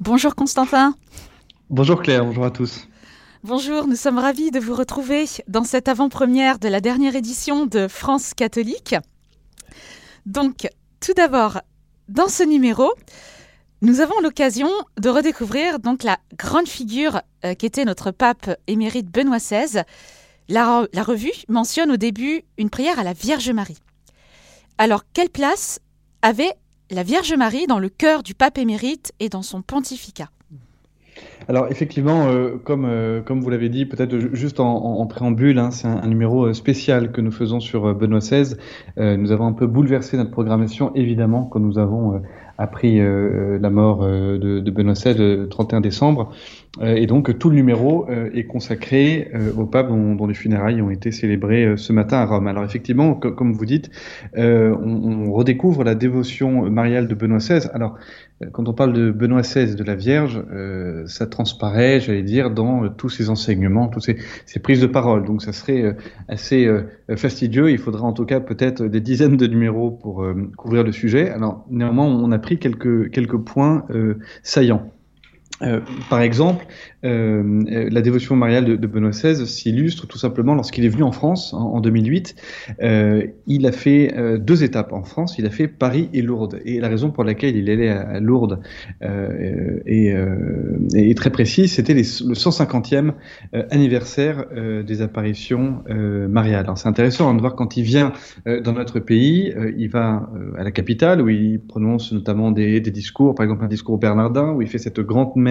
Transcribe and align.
Bonjour 0.00 0.34
Constantin. 0.34 0.94
Bonjour 1.68 2.00
Claire, 2.00 2.24
bonjour 2.24 2.46
à 2.46 2.50
tous. 2.50 2.88
Bonjour, 3.44 3.86
nous 3.86 3.96
sommes 3.96 4.18
ravis 4.18 4.50
de 4.50 4.58
vous 4.58 4.74
retrouver 4.74 5.26
dans 5.46 5.62
cette 5.62 5.88
avant-première 5.88 6.58
de 6.58 6.68
la 6.68 6.80
dernière 6.80 7.16
édition 7.16 7.66
de 7.66 7.86
France 7.86 8.32
catholique. 8.32 8.94
Donc, 10.24 10.68
tout 11.00 11.12
d'abord, 11.12 11.60
dans 12.08 12.28
ce 12.28 12.42
numéro, 12.42 12.94
nous 13.82 14.00
avons 14.00 14.18
l'occasion 14.22 14.70
de 14.98 15.10
redécouvrir 15.10 15.80
donc 15.80 16.02
la 16.02 16.16
grande 16.38 16.66
figure 16.66 17.20
euh, 17.44 17.54
qu'était 17.54 17.84
notre 17.84 18.10
pape 18.10 18.56
émérite 18.66 19.10
Benoît 19.10 19.36
XVI. 19.36 19.82
La, 20.48 20.86
la 20.94 21.02
revue 21.02 21.44
mentionne 21.48 21.90
au 21.90 21.98
début 21.98 22.40
une 22.56 22.70
prière 22.70 22.98
à 22.98 23.04
la 23.04 23.12
Vierge 23.12 23.50
Marie. 23.50 23.78
Alors, 24.78 25.04
quelle 25.12 25.28
place 25.28 25.78
avait 26.22 26.54
la 26.90 27.02
Vierge 27.02 27.32
Marie 27.34 27.66
dans 27.66 27.78
le 27.78 27.88
cœur 27.88 28.22
du 28.22 28.34
pape 28.34 28.58
émérite 28.58 29.12
et 29.20 29.28
dans 29.28 29.42
son 29.42 29.62
pontificat 29.62 30.30
alors 31.48 31.66
effectivement, 31.70 32.28
euh, 32.28 32.56
comme, 32.62 32.84
euh, 32.84 33.22
comme 33.22 33.40
vous 33.40 33.50
l'avez 33.50 33.68
dit, 33.68 33.84
peut-être 33.84 34.16
juste 34.34 34.60
en, 34.60 35.04
préambule, 35.06 35.58
hein, 35.58 35.70
c'est 35.70 35.88
un, 35.88 36.06
numéro 36.06 36.46
euh, 36.46 36.52
spécial 36.52 37.12
que 37.12 37.20
nous 37.20 37.32
faisons 37.32 37.60
sur 37.60 37.94
Benoît 37.94 38.20
XVI. 38.20 38.54
Nous 38.96 39.32
avons 39.32 39.46
un 39.46 39.52
peu 39.52 39.66
bouleversé 39.66 40.16
notre 40.16 40.30
programmation, 40.30 40.92
évidemment, 40.94 41.44
quand 41.44 41.58
nous 41.60 41.78
avons 41.78 42.22
appris 42.58 43.00
la 43.00 43.70
mort 43.70 44.04
de, 44.04 44.70
Benoît 44.70 44.92
XVI 44.92 45.14
le 45.14 45.48
31 45.48 45.80
décembre. 45.80 46.30
Et 46.80 47.06
donc 47.06 47.36
tout 47.38 47.50
le 47.50 47.56
numéro 47.56 48.06
est 48.08 48.44
consacré 48.44 49.30
au 49.56 49.66
pape 49.66 49.88
dont, 49.88 50.26
les 50.26 50.34
funérailles 50.34 50.80
ont 50.80 50.90
été 50.90 51.10
célébrées 51.10 51.74
ce 51.76 51.92
matin 51.92 52.18
à 52.18 52.26
Rome. 52.26 52.46
Alors 52.46 52.64
effectivement, 52.64 53.14
comme 53.14 53.52
vous 53.52 53.66
dites, 53.66 53.90
on, 54.36 55.32
redécouvre 55.32 55.82
la 55.82 55.94
dévotion 55.94 56.70
mariale 56.70 57.08
de 57.08 57.14
Benoît 57.14 57.38
XVI. 57.38 57.68
Alors 57.74 57.98
quand 58.52 58.68
on 58.68 58.72
parle 58.72 58.94
de 58.94 59.10
Benoît 59.10 59.42
XVI, 59.42 59.74
de 59.74 59.84
la 59.84 59.94
Vierge, 59.94 60.42
euh, 60.50 61.06
ça 61.06 61.26
transparaît, 61.26 62.00
j'allais 62.00 62.22
dire, 62.22 62.50
dans 62.50 62.84
euh, 62.84 62.88
tous 62.88 63.10
ces 63.10 63.28
enseignements, 63.28 63.88
toutes 63.88 64.04
ces, 64.46 64.60
prises 64.60 64.80
de 64.80 64.86
parole. 64.86 65.24
Donc 65.24 65.42
ça 65.42 65.52
serait 65.52 65.82
euh, 65.82 65.92
assez 66.28 66.66
euh, 66.66 66.84
fastidieux. 67.16 67.70
Il 67.70 67.78
faudra 67.78 68.04
en 68.04 68.12
tout 68.12 68.24
cas 68.24 68.40
peut-être 68.40 68.84
des 68.84 69.00
dizaines 69.00 69.36
de 69.36 69.46
numéros 69.46 69.90
pour 69.90 70.22
euh, 70.22 70.50
couvrir 70.56 70.84
le 70.84 70.92
sujet. 70.92 71.28
Alors 71.28 71.66
néanmoins, 71.70 72.06
on 72.06 72.32
a 72.32 72.38
pris 72.38 72.58
quelques, 72.58 73.10
quelques 73.10 73.38
points 73.38 73.84
saillants. 74.42 74.90
Euh, 75.62 75.80
par 76.08 76.20
exemple, 76.20 76.66
euh, 77.04 77.88
la 77.90 78.02
dévotion 78.02 78.36
mariale 78.36 78.64
de, 78.64 78.86
Benoît 78.86 79.10
XVI 79.10 79.46
s'illustre 79.46 80.06
tout 80.06 80.18
simplement 80.18 80.54
lorsqu'il 80.54 80.84
est 80.84 80.88
venu 80.88 81.02
en 81.02 81.12
France 81.12 81.54
en, 81.54 81.74
en 81.74 81.80
2008. 81.80 82.34
Euh, 82.82 83.26
il 83.46 83.66
a 83.66 83.72
fait 83.72 84.14
euh, 84.16 84.38
deux 84.38 84.64
étapes 84.64 84.92
en 84.92 85.02
France. 85.02 85.36
Il 85.38 85.46
a 85.46 85.50
fait 85.50 85.68
Paris 85.68 86.08
et 86.12 86.22
Lourdes. 86.22 86.60
Et 86.64 86.80
la 86.80 86.88
raison 86.88 87.10
pour 87.10 87.24
laquelle 87.24 87.56
il 87.56 87.70
allait 87.70 87.88
à, 87.88 88.00
à 88.00 88.20
Lourdes 88.20 88.60
euh, 89.02 89.78
est, 89.86 91.16
très 91.16 91.30
précise. 91.30 91.72
C'était 91.72 91.94
le 91.94 92.02
150e 92.02 93.12
anniversaire 93.70 94.46
des 94.86 95.02
apparitions 95.02 95.82
mariales. 96.28 96.66
C'est 96.76 96.88
intéressant 96.88 97.28
hein, 97.28 97.34
de 97.34 97.40
voir 97.40 97.54
quand 97.54 97.76
il 97.76 97.82
vient 97.82 98.12
dans 98.46 98.72
notre 98.72 99.00
pays, 99.00 99.52
il 99.76 99.88
va 99.88 100.30
à 100.56 100.64
la 100.64 100.70
capitale 100.70 101.20
où 101.20 101.28
il 101.28 101.60
prononce 101.60 102.12
notamment 102.12 102.52
des, 102.52 102.80
discours, 102.80 103.34
par 103.34 103.44
exemple 103.44 103.64
un 103.64 103.68
discours 103.68 103.98
bernardin 103.98 104.52
où 104.52 104.62
il 104.62 104.68
fait 104.68 104.78
cette 104.78 105.00
grande 105.00 105.32
messe 105.36 105.49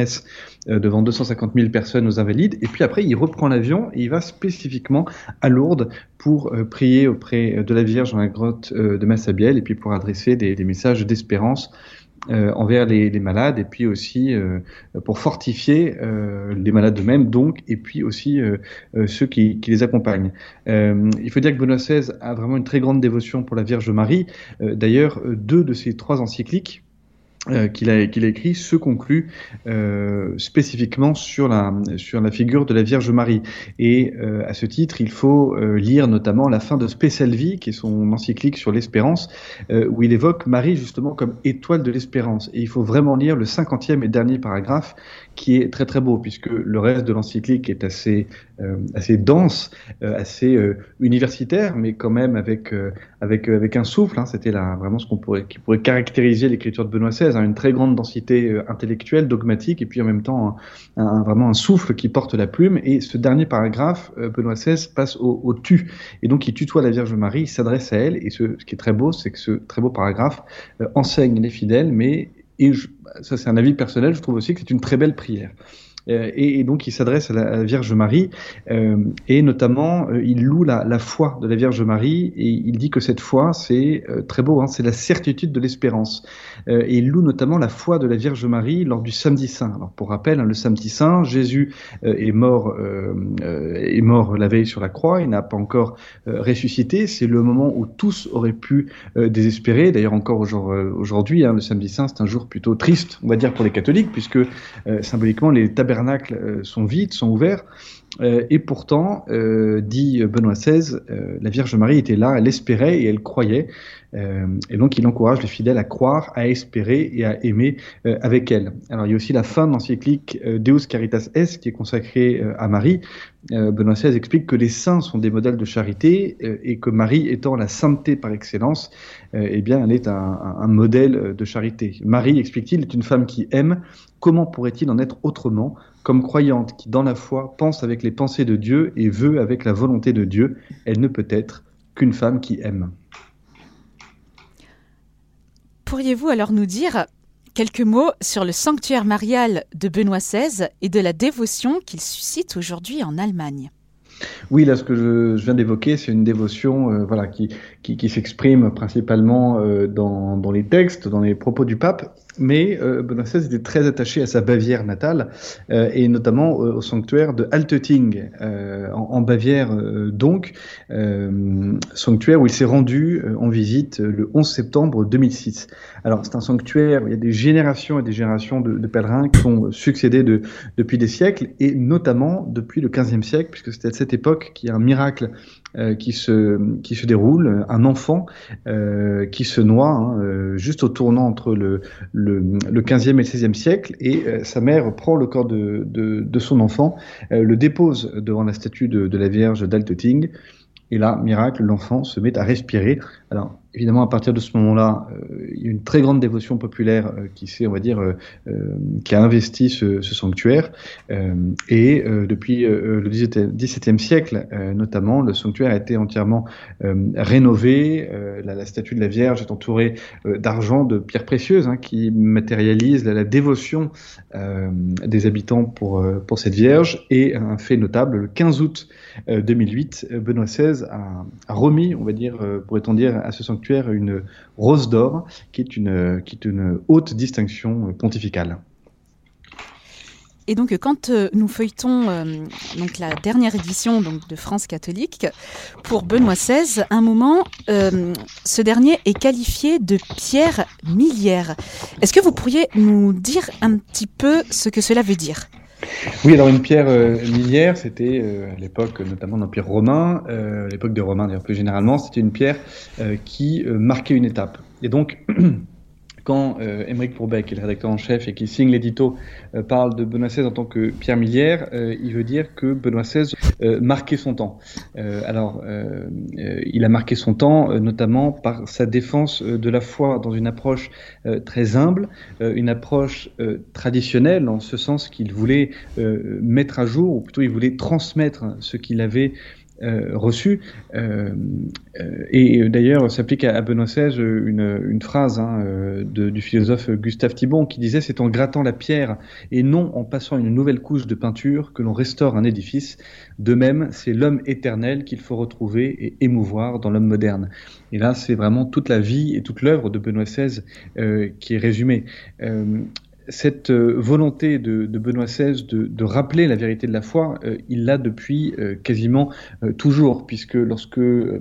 euh, 0.67 0.79
devant 0.79 1.01
250 1.01 1.53
000 1.55 1.69
personnes 1.69 2.07
aux 2.07 2.19
Invalides. 2.19 2.57
Et 2.61 2.67
puis 2.67 2.83
après, 2.83 3.03
il 3.03 3.15
reprend 3.15 3.47
l'avion 3.47 3.89
et 3.93 4.03
il 4.03 4.09
va 4.09 4.21
spécifiquement 4.21 5.05
à 5.41 5.49
Lourdes 5.49 5.89
pour 6.17 6.53
euh, 6.53 6.65
prier 6.65 7.07
auprès 7.07 7.63
de 7.63 7.73
la 7.73 7.83
Vierge 7.83 8.11
dans 8.11 8.19
la 8.19 8.27
grotte 8.27 8.73
euh, 8.75 8.97
de 8.97 9.05
Massabielle 9.05 9.57
et 9.57 9.61
puis 9.61 9.75
pour 9.75 9.93
adresser 9.93 10.35
des, 10.35 10.55
messages 10.63 11.05
d'espérance 11.05 11.71
euh, 12.29 12.51
envers 12.53 12.85
les, 12.85 13.17
malades 13.19 13.59
et 13.59 13.63
puis 13.63 13.87
aussi 13.87 14.33
euh, 14.33 14.59
pour 15.05 15.19
fortifier 15.19 15.95
euh, 16.01 16.53
les 16.53 16.71
malades 16.71 16.99
eux-mêmes 16.99 17.29
donc 17.29 17.59
et 17.67 17.77
puis 17.77 18.03
aussi 18.03 18.41
ceux 19.07 19.25
qui, 19.25 19.59
qui, 19.59 19.71
les 19.71 19.83
accompagnent. 19.83 20.31
il 20.67 21.29
faut 21.31 21.39
dire 21.39 21.51
que 21.53 21.57
Benoît 21.57 21.77
XVI 21.77 22.11
a 22.21 22.33
vraiment 22.33 22.57
une 22.57 22.63
très 22.63 22.79
grande 22.79 23.01
dévotion 23.01 23.43
pour 23.43 23.55
la 23.55 23.63
Vierge 23.63 23.89
Marie. 23.89 24.27
D'ailleurs, 24.59 25.21
deux 25.25 25.63
de 25.63 25.73
ses 25.73 25.95
trois 25.95 26.21
encycliques 26.21 26.83
euh, 27.47 27.69
qu'il 27.69 27.89
a, 27.89 27.93
a 27.93 28.27
écrit 28.27 28.53
se 28.53 28.75
conclut 28.75 29.31
euh, 29.65 30.33
spécifiquement 30.37 31.13
sur 31.13 31.47
la, 31.47 31.73
sur 31.95 32.19
la 32.19 32.31
figure 32.31 32.65
de 32.65 32.73
la 32.73 32.83
Vierge 32.83 33.09
Marie. 33.11 33.41
Et 33.79 34.13
euh, 34.19 34.43
à 34.45 34.53
ce 34.53 34.65
titre, 34.65 34.99
il 34.99 35.09
faut 35.09 35.55
euh, 35.55 35.75
lire 35.79 36.07
notamment 36.07 36.49
la 36.49 36.59
fin 36.59 36.77
de 36.77 36.85
Vie, 37.35 37.57
qui 37.59 37.69
est 37.69 37.73
son 37.73 38.11
encyclique 38.11 38.57
sur 38.57 38.71
l'espérance, 38.71 39.29
euh, 39.71 39.87
où 39.89 40.03
il 40.03 40.11
évoque 40.11 40.47
Marie 40.47 40.75
justement 40.75 41.15
comme 41.15 41.35
étoile 41.43 41.81
de 41.81 41.91
l'espérance. 41.91 42.49
Et 42.53 42.61
il 42.61 42.67
faut 42.67 42.83
vraiment 42.83 43.15
lire 43.15 43.35
le 43.35 43.45
cinquantième 43.45 44.03
et 44.03 44.09
dernier 44.09 44.37
paragraphe, 44.37 44.95
qui 45.39 45.57
est 45.57 45.71
très 45.71 45.85
très 45.85 46.01
beau, 46.01 46.17
puisque 46.17 46.47
le 46.47 46.79
reste 46.79 47.05
de 47.05 47.13
l'encyclique 47.13 47.69
est 47.69 47.83
assez, 47.83 48.27
assez 48.93 49.17
dense, 49.17 49.71
assez 50.01 50.57
universitaire, 50.99 51.75
mais 51.75 51.93
quand 51.93 52.09
même 52.09 52.35
avec, 52.35 52.73
avec, 53.21 53.47
avec 53.47 53.75
un 53.75 53.83
souffle. 53.83 54.19
Hein. 54.19 54.25
C'était 54.25 54.51
vraiment 54.51 54.99
ce 54.99 55.07
qu'on 55.07 55.17
pourrait, 55.17 55.45
qui 55.47 55.59
pourrait 55.59 55.79
caractériser 55.79 56.49
l'écriture 56.49 56.85
de 56.85 56.89
Benoît 56.89 57.09
XVI 57.09 57.29
Hein, 57.35 57.43
une 57.43 57.53
très 57.53 57.73
grande 57.73 57.95
densité 57.95 58.49
euh, 58.51 58.63
intellectuelle, 58.69 59.27
dogmatique, 59.27 59.81
et 59.81 59.85
puis 59.85 60.01
en 60.01 60.05
même 60.05 60.21
temps 60.21 60.55
un, 60.97 61.23
vraiment 61.23 61.49
un 61.49 61.53
souffle 61.53 61.95
qui 61.95 62.09
porte 62.09 62.33
la 62.33 62.47
plume. 62.47 62.79
Et 62.83 63.01
ce 63.01 63.17
dernier 63.17 63.45
paragraphe, 63.45 64.11
euh, 64.17 64.29
Benoît 64.29 64.53
XVI 64.53 64.87
passe 64.93 65.15
au, 65.17 65.39
au, 65.43 65.53
tu, 65.53 65.91
et 66.21 66.27
donc 66.27 66.47
il 66.47 66.53
tutoie 66.53 66.81
la 66.81 66.89
Vierge 66.89 67.13
Marie, 67.13 67.41
il 67.41 67.47
s'adresse 67.47 67.93
à 67.93 67.97
elle, 67.97 68.17
et 68.17 68.29
ce, 68.29 68.43
qui 68.43 68.75
est 68.75 68.77
très 68.77 68.93
beau, 68.93 69.11
c'est 69.11 69.31
que 69.31 69.39
ce 69.39 69.51
très 69.51 69.81
beau 69.81 69.89
paragraphe 69.89 70.41
euh, 70.81 70.87
enseigne 70.95 71.41
les 71.41 71.49
fidèles, 71.49 71.91
mais 71.91 72.29
et 72.59 72.73
je, 72.73 72.89
ça 73.21 73.37
c'est 73.37 73.49
un 73.49 73.57
avis 73.57 73.73
personnel, 73.73 74.13
je 74.13 74.21
trouve 74.21 74.35
aussi 74.35 74.53
que 74.53 74.59
c'est 74.59 74.69
une 74.69 74.81
très 74.81 74.97
belle 74.97 75.15
prière. 75.15 75.51
Euh, 76.09 76.31
et, 76.35 76.63
donc 76.63 76.87
il 76.87 76.91
s'adresse 76.91 77.29
à, 77.31 77.33
la 77.33 77.63
Vierge 77.63 77.93
Marie 77.93 78.29
euh, 78.69 78.97
et 79.27 79.41
notamment 79.41 80.09
euh, 80.09 80.21
il 80.23 80.43
loue 80.43 80.63
la, 80.63 80.83
la, 80.83 80.99
foi 80.99 81.39
de 81.41 81.47
la 81.47 81.55
Vierge 81.55 81.81
Marie 81.81 82.33
et 82.35 82.47
il 82.47 82.77
dit 82.77 82.89
que 82.89 82.99
cette 82.99 83.19
foi 83.19 83.53
c'est 83.53 84.03
très 84.27 84.41
beau, 84.41 84.61
hein, 84.61 84.67
c'est 84.67 84.83
la 84.83 84.91
certitude 84.91 85.51
de 85.51 85.59
l'espérance. 85.59 86.23
et 86.67 86.97
il 86.97 87.07
loue 87.09 87.21
notamment 87.21 87.57
la 87.57 87.67
foi 87.67 87.99
de 87.99 88.07
la 88.07 88.15
Vierge 88.15 88.45
Marie 88.45 88.83
lors 88.83 89.01
du 89.01 89.11
samedi 89.11 89.47
saint. 89.47 89.71
Alors 89.75 89.91
pour 89.91 90.09
rappel, 90.09 90.39
hein, 90.39 90.45
le 90.45 90.53
samedi 90.53 90.89
saint, 90.89 91.23
Jésus 91.23 91.73
est 92.03 92.31
mort 92.31 92.75
est 93.41 94.01
mort 94.01 94.37
la 94.37 94.47
veille 94.47 94.65
sur 94.65 94.81
la 94.81 94.89
croix, 94.89 95.21
il 95.21 95.29
n'a 95.29 95.41
pas 95.41 95.57
encore 95.57 95.97
ressuscité. 96.25 97.07
C'est 97.07 97.27
le 97.27 97.41
moment 97.41 97.71
où 97.75 97.85
tous 97.85 98.29
auraient 98.31 98.53
pu 98.53 98.87
désespérer. 99.15 99.91
D'ailleurs 99.91 100.13
encore 100.13 100.39
aujourd'hui, 100.39 101.45
hein, 101.45 101.53
le 101.53 101.61
samedi 101.61 101.89
saint 101.89 102.07
c'est 102.07 102.21
un 102.21 102.25
jour 102.25 102.47
plutôt 102.47 102.75
triste, 102.75 103.19
on 103.23 103.27
va 103.27 103.35
dire 103.35 103.53
pour 103.53 103.63
les 103.63 103.71
catholiques, 103.71 104.11
puisque 104.11 104.39
symboliquement 105.01 105.51
les 105.51 105.73
tabernacles 105.73 105.98
euh, 106.31 106.63
sont 106.63 106.85
vides, 106.85 107.13
sont 107.13 107.29
ouverts. 107.29 107.63
Euh, 108.21 108.45
et 108.49 108.59
pourtant, 108.59 109.23
euh, 109.29 109.81
dit 109.81 110.23
Benoît 110.25 110.53
XVI, 110.53 110.97
la 111.41 111.49
Vierge 111.49 111.75
Marie 111.75 111.99
était 111.99 112.15
là, 112.15 112.35
elle 112.37 112.47
espérait 112.47 112.99
et 112.99 113.05
elle 113.05 113.21
croyait. 113.21 113.67
et 114.13 114.77
donc, 114.77 114.97
il 114.97 115.05
encourage 115.05 115.41
les 115.41 115.47
fidèles 115.47 115.77
à 115.77 115.83
croire, 115.83 116.31
à 116.35 116.47
espérer 116.47 117.11
et 117.13 117.25
à 117.25 117.43
aimer 117.45 117.77
avec 118.03 118.51
elle. 118.51 118.73
Alors, 118.89 119.05
il 119.05 119.11
y 119.11 119.13
a 119.13 119.15
aussi 119.15 119.33
la 119.33 119.43
fin 119.43 119.67
de 119.67 119.73
l'encyclique 119.73 120.39
Deus 120.43 120.87
Caritas 120.89 121.29
Est, 121.35 121.59
qui 121.59 121.69
est 121.69 121.73
consacrée 121.73 122.41
à 122.57 122.67
Marie. 122.67 123.01
Benoît 123.49 123.93
XVI 123.93 124.15
explique 124.15 124.47
que 124.47 124.55
les 124.55 124.67
saints 124.67 124.99
sont 124.99 125.17
des 125.17 125.31
modèles 125.31 125.55
de 125.55 125.65
charité 125.65 126.37
et 126.41 126.77
que 126.77 126.89
Marie 126.89 127.29
étant 127.29 127.55
la 127.55 127.69
sainteté 127.69 128.17
par 128.17 128.31
excellence, 128.31 128.91
eh 129.33 129.61
bien, 129.61 129.81
elle 129.81 129.93
est 129.93 130.09
un 130.09 130.67
modèle 130.67 131.35
de 131.37 131.45
charité. 131.45 131.99
Marie, 132.03 132.37
explique-t-il, 132.37 132.81
est 132.81 132.93
une 132.93 133.01
femme 133.01 133.25
qui 133.25 133.47
aime, 133.51 133.81
Comment 134.19 134.45
pourrait-il 134.45 134.89
en 134.91 134.99
être 134.99 135.17
autrement 135.23 135.75
Comme 136.03 136.23
croyante 136.23 136.75
qui, 136.77 136.89
dans 136.89 137.03
la 137.03 137.15
foi, 137.15 137.55
pense 137.57 137.83
avec 137.83 138.03
les 138.03 138.11
pensées 138.11 138.45
de 138.45 138.55
Dieu 138.57 138.91
et 138.97 139.09
veut 139.09 139.39
avec 139.39 139.63
la 139.63 139.71
volonté 139.71 140.11
de 140.11 140.25
Dieu, 140.25 140.57
elle 140.85 140.99
ne 140.99 141.07
peut 141.07 141.27
être 141.29 141.63
qu'une 141.95 142.13
femme 142.13 142.41
qui 142.41 142.59
aime. 142.61 142.91
Pourriez-vous 145.85 146.27
alors 146.27 146.51
nous 146.51 146.65
dire 146.65 147.05
quelques 147.53 147.81
mots 147.81 148.11
sur 148.21 148.45
le 148.45 148.51
sanctuaire 148.51 149.05
marial 149.05 149.63
de 149.75 149.89
Benoît 149.89 150.19
XVI 150.19 150.67
et 150.81 150.89
de 150.89 150.99
la 150.99 151.13
dévotion 151.13 151.79
qu'il 151.85 152.01
suscite 152.01 152.57
aujourd'hui 152.57 153.03
en 153.03 153.17
Allemagne. 153.17 153.71
Oui, 154.51 154.65
là, 154.65 154.75
ce 154.75 154.83
que 154.83 154.95
je, 154.95 155.43
viens 155.43 155.53
d'évoquer, 155.53 155.97
c'est 155.97 156.11
une 156.11 156.23
dévotion 156.23 156.91
euh, 156.91 157.05
voilà, 157.05 157.27
qui, 157.27 157.49
qui, 157.83 157.97
qui 157.97 158.09
s'exprime 158.09 158.71
principalement 158.71 159.59
euh, 159.59 159.87
dans, 159.87 160.37
dans, 160.37 160.51
les 160.51 160.65
textes, 160.65 161.07
dans 161.07 161.21
les 161.21 161.35
propos 161.35 161.65
du 161.65 161.77
pape, 161.77 162.13
mais 162.39 162.79
euh, 162.81 163.03
XVI 163.03 163.45
était 163.45 163.59
très 163.59 163.85
attaché 163.85 164.21
à 164.21 164.25
sa 164.25 164.41
Bavière 164.41 164.83
natale, 164.85 165.29
euh, 165.71 165.89
et 165.93 166.07
notamment 166.07 166.55
au 166.55 166.81
sanctuaire 166.81 167.33
de 167.33 167.47
Altötting, 167.51 168.29
euh, 168.41 168.91
en, 168.93 169.09
en, 169.11 169.21
Bavière 169.21 169.69
donc, 170.11 170.53
sanctuaire 171.93 172.41
où 172.41 172.47
il 172.47 172.51
s'est 172.51 172.65
rendu 172.65 173.21
en 173.37 173.49
visite 173.49 173.99
le 173.99 174.29
11 174.33 174.49
septembre 174.49 175.05
2006. 175.05 175.67
Alors 176.03 176.25
c'est 176.25 176.35
un 176.35 176.41
sanctuaire 176.41 177.03
où 177.03 177.07
il 177.07 177.11
y 177.11 177.13
a 177.13 177.17
des 177.17 177.31
générations 177.31 177.99
et 177.99 178.03
des 178.03 178.11
générations 178.11 178.61
de, 178.61 178.77
de 178.77 178.87
pèlerins 178.87 179.29
qui 179.29 179.45
ont 179.45 179.71
succédé 179.71 180.23
de, 180.23 180.41
depuis 180.77 180.97
des 180.97 181.07
siècles, 181.07 181.49
et 181.59 181.75
notamment 181.75 182.47
depuis 182.49 182.81
le 182.81 182.89
15e 182.89 183.21
siècle, 183.21 183.49
puisque 183.51 183.73
c'était 183.73 183.89
à 183.89 183.91
cette 183.91 184.13
époque 184.13 184.51
qu'il 184.55 184.69
y 184.69 184.71
a 184.71 184.75
un 184.75 184.79
miracle 184.79 185.31
euh, 185.77 185.95
qui, 185.95 186.11
se, 186.11 186.79
qui 186.81 186.95
se 186.95 187.05
déroule, 187.05 187.65
un 187.69 187.85
enfant 187.85 188.25
qui 189.31 189.43
se 189.43 189.61
noie 189.61 189.89
hein, 189.89 190.57
juste 190.57 190.83
au 190.83 190.89
tournant 190.89 191.25
entre 191.25 191.55
le, 191.55 191.81
le, 192.11 192.39
le 192.39 192.81
15e 192.81 193.09
et 193.09 193.13
le 193.13 193.23
16e 193.23 193.53
siècle, 193.53 193.95
et 193.99 194.43
sa 194.43 194.61
mère 194.61 194.95
prend 194.95 195.15
le 195.15 195.27
corps 195.27 195.45
de, 195.45 195.83
de, 195.85 196.21
de 196.21 196.39
son 196.39 196.59
enfant, 196.59 196.95
le 197.29 197.55
dépose 197.55 198.11
devant 198.15 198.43
la 198.43 198.53
statue 198.53 198.87
de, 198.87 199.07
de 199.07 199.17
la 199.17 199.27
Vierge 199.27 199.67
d'Alteting, 199.67 200.29
et 200.91 200.97
là, 200.97 201.19
miracle, 201.23 201.63
l'enfant 201.63 202.03
se 202.03 202.19
met 202.19 202.37
à 202.37 202.43
respirer. 202.43 202.99
Alors, 203.29 203.59
évidemment, 203.73 204.01
à 204.01 204.07
partir 204.07 204.33
de 204.33 204.39
ce 204.39 204.57
moment-là, 204.57 205.07
euh, 205.11 205.47
il 205.53 205.63
y 205.63 205.67
a 205.67 205.71
une 205.71 205.83
très 205.83 206.01
grande 206.01 206.19
dévotion 206.19 206.57
populaire 206.57 207.07
euh, 207.07 207.27
qui 207.35 207.45
s'est, 207.47 207.67
on 207.67 207.71
va 207.71 207.79
dire, 207.79 207.99
euh, 207.99 208.15
qui 209.05 209.15
a 209.15 209.21
investi 209.21 209.69
ce, 209.69 210.01
sanctuaire. 210.01 210.71
et 211.69 212.03
depuis 212.27 212.65
le 212.65 213.07
XVIIe 213.07 213.99
siècle, 213.99 214.47
notamment, 214.75 215.21
le 215.21 215.33
sanctuaire 215.33 215.71
a 215.71 215.75
été 215.75 215.97
entièrement 215.97 216.45
rénové. 217.15 218.09
La, 218.43 218.65
statue 218.65 218.95
de 218.95 218.99
la 218.99 219.07
Vierge 219.07 219.41
est 219.41 219.51
entourée 219.51 219.95
d'argent, 220.25 220.83
de 220.83 220.97
pierres 220.97 221.25
précieuses, 221.25 221.67
hein, 221.67 221.77
qui 221.77 222.11
matérialisent 222.11 223.05
la, 223.05 223.13
la 223.13 223.23
dévotion 223.23 223.91
des 224.33 225.25
habitants 225.25 225.65
pour, 225.65 226.03
pour 226.27 226.39
cette 226.39 226.55
Vierge. 226.55 227.05
Et 227.09 227.35
un 227.35 227.57
fait 227.57 227.77
notable, 227.77 228.17
le 228.17 228.27
15 228.27 228.61
août 228.61 228.87
2008, 229.27 230.07
Benoît 230.19 230.45
XVI 230.45 230.83
a, 230.89 231.25
a 231.47 231.53
remis, 231.53 231.95
on 231.95 232.03
va 232.03 232.13
dire, 232.13 232.37
pourrait-on 232.67 232.93
dire, 232.93 233.17
à 233.23 233.31
ce 233.31 233.43
sanctuaire 233.43 233.58
une 233.69 234.23
rose 234.57 234.89
d'or, 234.89 235.27
qui, 235.51 235.61
est 235.61 235.75
une, 235.75 236.21
qui 236.25 236.35
est 236.35 236.45
une 236.45 236.79
haute 236.87 237.13
distinction 237.13 237.93
pontificale. 237.93 238.59
Et 240.49 240.55
donc, 240.55 240.75
quand 240.79 241.11
euh, 241.11 241.29
nous 241.31 241.47
feuilletons 241.47 242.09
euh, 242.09 242.25
donc 242.79 242.97
la 242.97 243.13
dernière 243.13 243.53
édition 243.53 244.01
donc, 244.01 244.27
de 244.27 244.35
France 244.35 244.65
catholique 244.65 245.27
pour 245.83 246.01
Benoît 246.01 246.33
XVI, 246.33 246.85
un 246.89 247.01
moment, 247.01 247.43
euh, 247.69 248.15
ce 248.45 248.63
dernier 248.63 248.97
est 249.05 249.13
qualifié 249.13 249.77
de 249.77 249.99
pierre 250.17 250.65
millière. 250.83 251.55
Est-ce 252.01 252.13
que 252.13 252.19
vous 252.19 252.31
pourriez 252.31 252.67
nous 252.73 253.13
dire 253.13 253.47
un 253.61 253.77
petit 253.77 254.07
peu 254.07 254.41
ce 254.49 254.69
que 254.69 254.81
cela 254.81 255.03
veut 255.03 255.15
dire? 255.15 255.45
Oui, 256.25 256.33
alors 256.33 256.47
une 256.47 256.61
pierre 256.61 256.87
euh, 256.87 257.15
c'était 257.75 258.21
euh, 258.23 258.51
à 258.55 258.59
l'époque 258.59 258.99
notamment 259.01 259.37
de 259.37 259.43
l'Empire 259.43 259.65
romain, 259.65 260.23
euh, 260.29 260.67
l'époque 260.69 260.93
des 260.93 261.01
Romains 261.01 261.27
d'ailleurs 261.27 261.43
plus 261.43 261.55
généralement, 261.55 261.97
c'était 261.97 262.19
une 262.19 262.31
pierre 262.31 262.57
qui 263.25 263.65
marquait 263.67 264.13
une 264.13 264.25
étape. 264.25 264.57
Et 264.81 264.89
donc, 264.89 265.17
quand 266.29 266.59
euh, 266.61 266.83
Émeric 266.87 267.15
qui 267.17 267.23
est 267.23 267.57
le 267.57 267.61
rédacteur 267.63 267.89
en 267.89 267.97
chef 267.97 268.27
et 268.27 268.35
qui 268.35 268.45
signe 268.45 268.69
l'édito, 268.69 269.17
euh, 269.55 269.63
parle 269.63 269.95
de 269.95 270.05
Benoît 270.05 270.27
XVI 270.27 270.45
en 270.45 270.51
tant 270.51 270.63
que 270.63 270.91
Pierre 270.91 271.17
Millière, 271.17 271.69
euh, 271.73 271.95
il 272.03 272.13
veut 272.13 272.23
dire 272.23 272.53
que 272.53 272.71
Benoît 272.71 273.01
XVI 273.01 273.33
euh, 273.63 273.79
marquait 273.81 274.15
son 274.15 274.35
temps. 274.35 274.59
alors, 274.95 275.63
il 276.37 276.85
a 276.85 276.89
marqué 276.89 277.15
son 277.15 277.33
temps 277.33 277.79
notamment 277.79 278.31
par 278.31 278.67
sa 278.67 278.85
défense 278.85 279.41
de 279.41 279.69
la 279.69 279.81
foi 279.81 280.19
dans 280.19 280.31
une 280.31 280.45
approche 280.45 280.91
très 281.45 281.75
humble, 281.75 282.09
une 282.39 282.69
approche 282.69 283.29
traditionnelle, 283.73 284.49
en 284.49 284.59
ce 284.59 284.77
sens 284.77 285.09
qu'il 285.09 285.33
voulait 285.33 285.71
mettre 285.97 286.79
à 286.79 286.85
jour, 286.85 287.15
ou 287.15 287.21
plutôt 287.21 287.41
il 287.41 287.49
voulait 287.49 287.75
transmettre 287.75 288.57
ce 288.59 288.77
qu'il 288.77 289.01
avait 289.01 289.33
euh, 289.81 290.17
reçu. 290.17 290.59
Euh, 290.93 291.29
euh, 291.99 292.25
et 292.31 292.67
d'ailleurs, 292.67 293.09
s'applique 293.09 293.45
à, 293.45 293.61
Benoît 293.61 293.85
XVI 293.85 294.13
une, 294.17 294.99
phrase 295.01 295.39
hein, 295.39 295.63
du 296.05 296.41
philosophe 296.41 296.89
Gustave 296.89 297.33
Thibon 297.33 297.65
qui 297.65 297.79
disait 297.79 298.01
C'est 298.01 298.19
en 298.19 298.27
grattant 298.27 298.61
la 298.61 298.73
pierre 298.73 299.17
et 299.51 299.63
non 299.63 299.95
en 299.95 300.03
passant 300.03 300.37
une 300.37 300.53
nouvelle 300.53 300.81
couche 300.81 301.07
de 301.07 301.15
peinture 301.15 301.71
que 301.71 301.81
l'on 301.81 301.93
restaure 301.93 302.35
un 302.35 302.43
édifice. 302.43 302.97
De 303.37 303.53
même, 303.53 303.87
c'est 303.91 304.13
l'homme 304.13 304.41
éternel 304.45 305.05
qu'il 305.05 305.19
faut 305.19 305.37
retrouver 305.37 305.85
et 305.87 306.17
émouvoir 306.19 306.79
dans 306.79 306.89
l'homme 306.89 307.07
moderne. 307.07 307.49
Et 307.93 307.99
là, 307.99 308.13
c'est 308.13 308.35
vraiment 308.35 308.65
toute 308.65 308.89
la 308.89 308.99
vie 308.99 309.35
et 309.35 309.43
toute 309.43 309.61
l'œuvre 309.61 309.89
de 309.89 309.97
Benoît 309.97 310.25
XVI 310.25 310.61
qui 311.39 311.53
est 311.53 311.57
résumée 311.57 312.03
cette 313.29 313.69
euh, 313.69 313.93
volonté 313.97 314.59
de, 314.59 314.85
Benoît 314.85 315.25
XVI 315.25 315.63
de, 315.63 316.03
rappeler 316.03 316.47
la 316.47 316.55
vérité 316.55 316.87
de 316.87 316.93
la 316.93 317.01
foi, 317.01 317.39
euh, 317.43 317.57
il 317.69 317.85
l'a 317.85 317.97
depuis 317.97 318.53
euh, 318.57 318.75
quasiment 318.75 319.31
toujours, 319.77 320.25
puisque 320.25 320.55
lorsque 320.55 320.99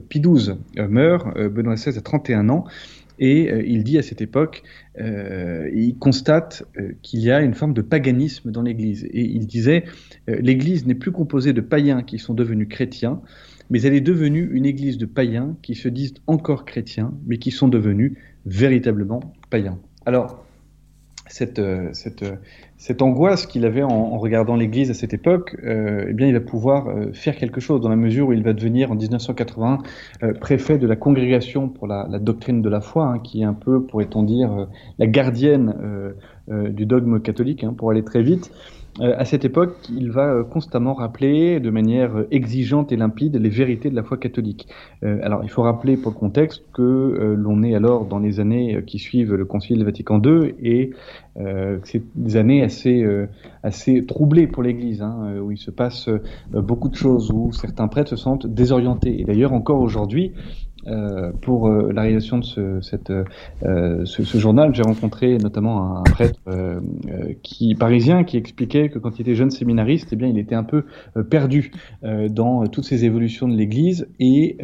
Pie 0.09 0.21
XII 0.21 0.55
meurt, 0.89 1.39
Benoît 1.51 1.75
XVI 1.75 1.97
a 1.97 2.01
31 2.01 2.49
ans, 2.49 2.65
et 3.21 3.51
il 3.67 3.83
dit 3.83 3.99
à 3.99 4.03
cette 4.03 4.21
époque, 4.21 4.63
il 4.97 5.97
constate 5.99 6.63
qu'il 7.03 7.21
y 7.21 7.33
a 7.33 7.41
une 7.41 7.55
forme 7.55 7.75
de 7.75 7.83
paganisme 7.83 8.53
dans 8.53 8.63
l'Église. 8.63 9.05
Et 9.07 9.23
il 9.23 9.49
disait, 9.49 9.85
l'Église 10.29 10.87
n'est 10.87 10.95
plus 10.95 11.11
composée 11.11 11.53
de 11.53 11.61
païens 11.61 12.03
qui 12.03 12.19
sont 12.19 12.35
devenus 12.35 12.69
chrétiens, 12.69 13.21
mais 13.71 13.83
elle 13.83 13.95
est 13.95 14.01
devenue 14.01 14.49
une 14.53 14.67
Église 14.67 14.99
de 14.99 15.07
païens 15.07 15.57
qui 15.63 15.75
se 15.75 15.89
disent 15.89 16.15
encore 16.29 16.65
chrétiens, 16.65 17.13
mais 17.27 17.39
qui 17.39 17.51
sont 17.51 17.67
devenus 17.67 18.13
véritablement 18.47 19.21
païens. 19.51 19.81
Alors, 20.07 20.45
cette, 21.29 21.59
euh, 21.59 21.89
cette, 21.93 22.23
euh, 22.23 22.37
cette 22.77 23.03
angoisse 23.03 23.47
qu'il 23.47 23.67
avait 23.67 23.83
en, 23.83 23.91
en 23.91 24.19
regardant 24.19 24.55
l'Église 24.55 24.91
à 24.91 24.95
cette 24.95 25.13
époque, 25.13 25.57
euh, 25.65 26.07
eh 26.09 26.13
bien, 26.13 26.27
il 26.27 26.33
va 26.33 26.41
pouvoir 26.41 26.89
euh, 26.89 27.13
faire 27.13 27.37
quelque 27.37 27.61
chose 27.61 27.81
dans 27.81 27.89
la 27.89 27.97
mesure 27.97 28.29
où 28.29 28.33
il 28.33 28.43
va 28.43 28.53
devenir 28.53 28.93
en 28.93 28.95
1981 28.95 29.79
euh, 30.23 30.33
préfet 30.33 30.79
de 30.79 30.87
la 30.87 30.97
congrégation 30.97 31.69
pour 31.69 31.87
la, 31.87 32.07
la 32.09 32.19
doctrine 32.19 32.63
de 32.63 32.69
la 32.69 32.81
foi, 32.81 33.07
hein, 33.07 33.19
qui 33.19 33.43
est 33.43 33.45
un 33.45 33.55
peu, 33.55 33.83
pourrait-on 33.83 34.23
dire, 34.23 34.69
la 34.99 35.07
gardienne 35.07 35.75
du 36.49 36.87
dogme 36.87 37.21
catholique, 37.21 37.65
hein, 37.65 37.75
pour 37.77 37.91
aller 37.91 38.05
très 38.05 38.23
vite. 38.23 38.51
Euh, 39.01 39.15
à 39.17 39.25
cette 39.25 39.45
époque, 39.45 39.77
il 39.91 40.11
va 40.11 40.33
euh, 40.33 40.45
constamment 40.45 40.95
rappeler 40.95 41.61
de 41.61 41.71
manière 41.71 42.17
euh, 42.17 42.29
exigeante 42.31 42.93
et 42.93 42.97
limpide 42.97 43.37
les 43.37 43.49
vérités 43.49 43.91
de 43.91 43.95
la 43.95 44.03
foi 44.03 44.17
catholique. 44.17 44.69
alors, 45.03 45.43
il 45.45 45.51
faut 45.51 45.63
rappeler 45.63 45.97
pour 45.97 46.13
le 46.13 46.17
contexte 46.17 46.65
que 46.73 47.35
l'on 47.37 47.63
est 47.63 47.75
alors 47.75 48.07
dans 48.07 48.19
les 48.19 48.41
années 48.41 48.83
qui 48.87 48.99
suivent 48.99 49.35
le 49.35 49.45
Concile 49.45 49.85
Vatican 49.85 50.21
II 50.23 50.55
et 50.63 50.91
c'est 51.85 52.03
des 52.17 52.37
années 52.37 52.63
assez 52.63 53.07
assez 53.63 54.05
troublées 54.05 54.47
pour 54.47 54.63
l'Église, 54.63 55.03
hein, 55.03 55.39
où 55.41 55.53
il 55.53 55.59
se 55.59 55.71
passe 55.71 56.09
beaucoup 56.51 56.89
de 56.89 56.97
choses, 56.97 57.31
où 57.31 57.53
certains 57.53 57.89
prêtres 57.89 58.11
se 58.11 58.17
sentent 58.17 58.47
désorientés. 58.47 59.21
Et 59.21 59.25
d'ailleurs, 59.25 59.53
encore 59.53 59.81
aujourd'hui, 59.81 60.33
euh, 60.87 61.33
pour 61.43 61.69
euh, 61.69 61.91
la 61.93 62.03
réalisation 62.03 62.39
de 62.39 62.45
ce, 62.45 62.81
cette, 62.81 63.11
euh, 63.11 64.05
ce, 64.05 64.23
ce 64.23 64.39
journal, 64.39 64.75
j'ai 64.75 64.83
rencontré 64.83 65.37
notamment 65.39 65.99
un 65.99 66.03
prêtre 66.03 66.39
qui 67.43 67.75
parisien 67.75 68.25
qui 68.25 68.37
expliquait 68.37 68.89
que 68.89 68.99
quand 68.99 69.19
il 69.19 69.23
était 69.23 69.35
jeune 69.35 69.51
séminariste, 69.51 70.09
eh 70.13 70.17
bien, 70.17 70.29
il 70.29 70.39
était 70.39 70.55
un 70.55 70.65
peu 70.65 70.85
perdu 71.31 71.73
dans 72.03 72.67
toutes 72.67 72.85
ces 72.85 73.05
évolutions 73.05 73.49
de 73.49 73.55
l'Église 73.55 74.09
et 74.21 74.57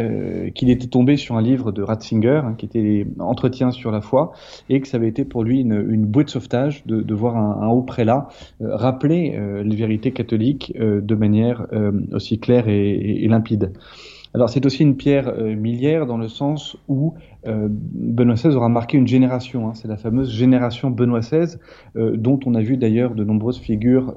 qu'il 0.54 0.70
était 0.70 0.86
tombé 0.86 1.16
sur 1.16 1.36
un 1.36 1.42
livre 1.42 1.72
de 1.72 1.82
Ratzinger 1.82 2.42
hein, 2.44 2.54
qui 2.56 2.66
était 2.66 3.06
Entretiens 3.18 3.70
sur 3.70 3.90
la 3.90 4.00
foi 4.00 4.32
et 4.68 4.80
que 4.80 4.88
ça 4.88 4.96
avait 4.96 5.08
été 5.08 5.24
pour 5.24 5.44
lui 5.44 5.60
une, 5.60 5.84
une 5.88 6.06
bouée 6.06 6.24
de 6.24 6.30
sauvetage 6.30 6.84
de, 6.86 7.00
de 7.00 7.14
voir 7.14 7.36
un, 7.36 7.62
un, 7.62 7.68
haut 7.68 7.82
prélat 7.82 8.28
rappeler 8.60 9.38
les 9.64 9.76
vérités 9.76 10.12
catholiques 10.12 10.72
de 10.78 11.14
manière 11.14 11.66
aussi 12.12 12.38
claire 12.38 12.68
et, 12.68 13.24
et 13.24 13.28
limpide. 13.28 13.72
Alors 14.34 14.50
c'est 14.50 14.66
aussi 14.66 14.82
une 14.82 14.96
pierre 14.96 15.28
euh, 15.28 15.54
millière 15.54 16.06
dans 16.06 16.18
le 16.18 16.28
sens 16.28 16.76
où 16.88 17.14
euh, 17.46 17.68
Benoît 17.70 18.34
XVI 18.34 18.54
aura 18.56 18.68
marqué 18.68 18.98
une 18.98 19.06
génération. 19.06 19.68
Hein. 19.68 19.74
c'est 19.74 19.86
la 19.86 19.96
fameuse 19.96 20.28
génération 20.28 20.90
Benoît 20.90 21.20
XVI, 21.20 21.56
euh, 21.96 22.16
dont 22.16 22.40
on 22.44 22.54
a 22.56 22.60
vu 22.60 22.76
d'ailleurs 22.76 23.14
de 23.14 23.22
nombreuses 23.22 23.60
figures 23.60 24.12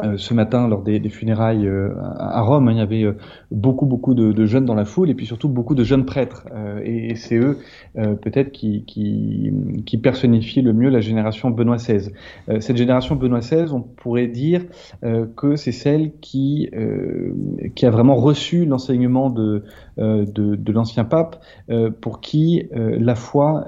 euh, 0.00 0.16
ce 0.16 0.32
matin, 0.32 0.68
lors 0.68 0.82
des, 0.82 0.98
des 1.00 1.10
funérailles 1.10 1.66
euh, 1.66 1.90
à 2.18 2.40
Rome, 2.40 2.68
hein, 2.68 2.72
il 2.72 2.78
y 2.78 2.80
avait 2.80 3.02
euh, 3.02 3.18
beaucoup, 3.50 3.84
beaucoup 3.84 4.14
de, 4.14 4.32
de, 4.32 4.46
jeunes 4.46 4.64
dans 4.64 4.74
la 4.74 4.86
foule 4.86 5.10
et 5.10 5.14
puis 5.14 5.26
surtout 5.26 5.50
beaucoup 5.50 5.74
de 5.74 5.84
jeunes 5.84 6.06
prêtres. 6.06 6.46
et, 6.82 7.10
et 7.10 7.14
c'est 7.14 7.36
eux, 7.36 7.58
peut-être, 7.94 8.52
qui, 8.52 8.84
qui, 8.84 9.52
qui, 9.84 9.98
personnifient 9.98 10.62
le 10.62 10.72
mieux 10.72 10.88
la 10.88 11.00
génération 11.00 11.50
Benoît 11.50 11.76
XVI. 11.76 12.10
cette 12.60 12.76
génération 12.76 13.16
Benoît 13.16 13.40
XVI, 13.40 13.72
on 13.72 13.80
pourrait 13.80 14.28
dire 14.28 14.64
que 15.36 15.56
c'est 15.56 15.72
celle 15.72 16.12
qui, 16.20 16.70
qui 17.74 17.86
a 17.86 17.90
vraiment 17.90 18.16
reçu 18.16 18.64
l'enseignement 18.64 19.30
de, 19.30 19.64
de, 19.98 20.24
de 20.56 20.72
l'ancien 20.72 21.04
pape, 21.04 21.42
pour 22.00 22.20
qui 22.20 22.68
la 22.72 23.14
foi 23.14 23.66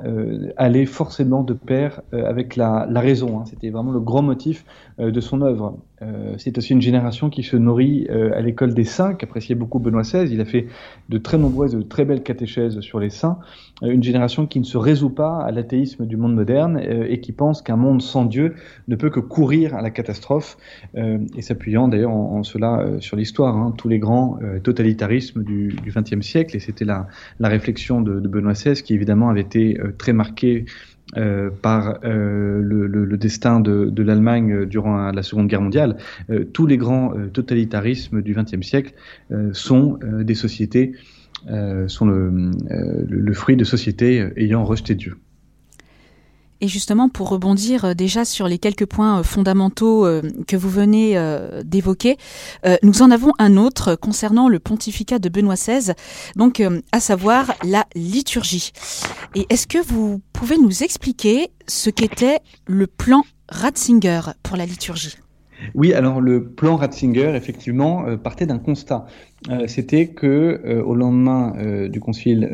allait 0.57 0.87
forcément 0.87 1.43
de 1.43 1.53
pair 1.53 2.01
avec 2.13 2.57
la, 2.57 2.87
raison. 2.95 3.41
Hein. 3.41 3.45
C'était 3.47 3.71
vraiment 3.71 3.93
le 3.93 4.01
grand 4.01 4.23
motif 4.23 4.65
de 4.99 5.21
son 5.21 5.43
œuvre. 5.43 5.79
Euh, 6.05 6.35
c'est 6.39 6.59
aussi 6.59 6.73
une 6.73 6.83
génération 6.83 7.31
qui 7.31 7.43
se 7.43 7.57
nourrit 7.57 8.07
euh, 8.11 8.33
à 8.35 8.41
l'école 8.41 8.75
des 8.75 8.85
saints, 8.85 9.15
qu'appréciait 9.15 9.55
beaucoup 9.55 9.79
Benoît 9.79 10.03
XVI. 10.03 10.29
Il 10.31 10.41
a 10.41 10.45
fait 10.45 10.67
de 11.09 11.19
très 11.19 11.39
nombreuses, 11.39 11.75
de 11.75 11.83
très 11.83 12.05
belles 12.05 12.23
catéchèses 12.23 12.81
sur 12.81 12.99
les 12.99 13.11
saints. 13.11 13.39
Euh, 13.83 13.91
une 13.91 14.03
génération 14.03 14.47
qui 14.47 14.59
ne 14.59 14.65
se 14.65 14.77
résout 14.77 15.11
pas 15.11 15.39
à 15.39 15.51
l'athéisme 15.51 16.07
du 16.07 16.17
monde 16.17 16.35
moderne 16.35 16.81
et 16.81 17.21
qui 17.21 17.33
pense 17.33 17.63
qu'un 17.63 17.77
monde 17.77 18.03
sans 18.03 18.25
Dieu 18.25 18.55
ne 18.89 18.97
peut 18.97 19.11
que 19.11 19.21
courir 19.21 19.75
à 19.75 19.83
la 19.83 19.91
catastrophe. 19.91 20.57
et 20.95 21.43
s'appuyant 21.43 21.89
d'ailleurs 21.89 22.13
en, 22.13 22.43
cela 22.43 22.85
sur 23.01 23.17
l'histoire, 23.17 23.57
hein, 23.57 23.73
tous 23.77 23.89
les 23.89 23.99
grands 23.99 24.39
totalitarismes 24.63 25.43
du 25.43 25.75
XXe 25.87 26.14
siècle. 26.23 26.57
Et 26.57 26.61
c'était 26.61 26.85
la, 26.85 27.07
la 27.41 27.49
réflexion 27.49 28.01
de, 28.01 28.21
Benoît 28.21 28.53
XVI 28.53 28.83
qui 28.83 28.95
évidemment 28.95 29.29
avait 29.31 29.41
été 29.43 29.79
très 29.99 30.13
marquée 30.13 30.65
euh, 31.17 31.51
par 31.51 32.01
euh, 32.05 32.61
le, 32.61 33.17
destin 33.17 33.61
de, 33.61 34.03
l'Allemagne 34.03 34.65
durant 34.65 35.13
la 35.13 35.23
Seconde 35.23 35.47
Guerre 35.47 35.61
mondiale, 35.61 35.97
euh, 36.31 36.45
tous 36.45 36.67
les 36.67 36.77
grands 36.77 37.13
totalitarismes 37.33 38.21
du 38.21 38.35
XXe 38.35 38.67
siècle 38.67 38.95
sont 39.53 39.99
des 40.03 40.35
sociétés 40.35 40.93
sont 41.87 42.07
le, 42.07 43.33
fruit 43.33 43.57
de 43.57 43.65
sociétés 43.65 44.27
ayant 44.37 44.65
rejeté 44.65 44.95
Dieu. 44.95 45.17
Et 46.61 46.69
justement, 46.69 47.09
pour 47.09 47.29
rebondir 47.29 47.85
euh, 47.85 47.95
déjà 47.95 48.25
sur 48.25 48.49
les 48.49 48.59
quelques 48.59 48.87
points 48.87 49.21
euh, 49.21 49.23
fondamentaux 49.23 50.07
euh, 50.07 50.23
que 50.47 50.57
vous 50.57 50.71
venez 50.71 51.19
d'évoquer, 51.65 52.17
nous 52.83 53.03
en 53.03 53.11
avons 53.11 53.33
un 53.39 53.57
autre 53.57 53.95
concernant 53.95 54.49
le 54.49 54.59
pontificat 54.59 55.19
de 55.19 55.29
Benoît 55.29 55.55
XVI, 55.55 55.93
donc 56.37 56.63
à 56.93 57.01
savoir 57.01 57.53
la 57.65 57.85
liturgie. 57.95 58.73
Et 59.35 59.47
est-ce 59.51 59.67
que 59.67 59.79
vous 59.79 60.21
pouvez 60.33 60.59
nous 60.59 60.83
expliquer 60.83 61.51
ce 61.67 61.91
qu'était 61.91 62.39
le 62.67 62.87
plan 62.87 63.23
Ratzinger 63.49 64.21
pour 64.43 64.57
la 64.57 64.67
liturgie? 64.67 65.17
Oui, 65.75 65.93
alors 65.93 66.21
le 66.21 66.45
plan 66.45 66.77
Ratzinger, 66.77 67.35
effectivement, 67.35 68.17
partait 68.17 68.47
d'un 68.47 68.59
constat. 68.59 69.07
Euh, 69.51 69.67
c'était 69.67 70.07
que 70.07 70.27
euh, 70.65 70.83
au 70.83 70.95
lendemain 70.95 71.53
euh, 71.59 71.89
du 71.89 72.01
Concile 72.01 72.49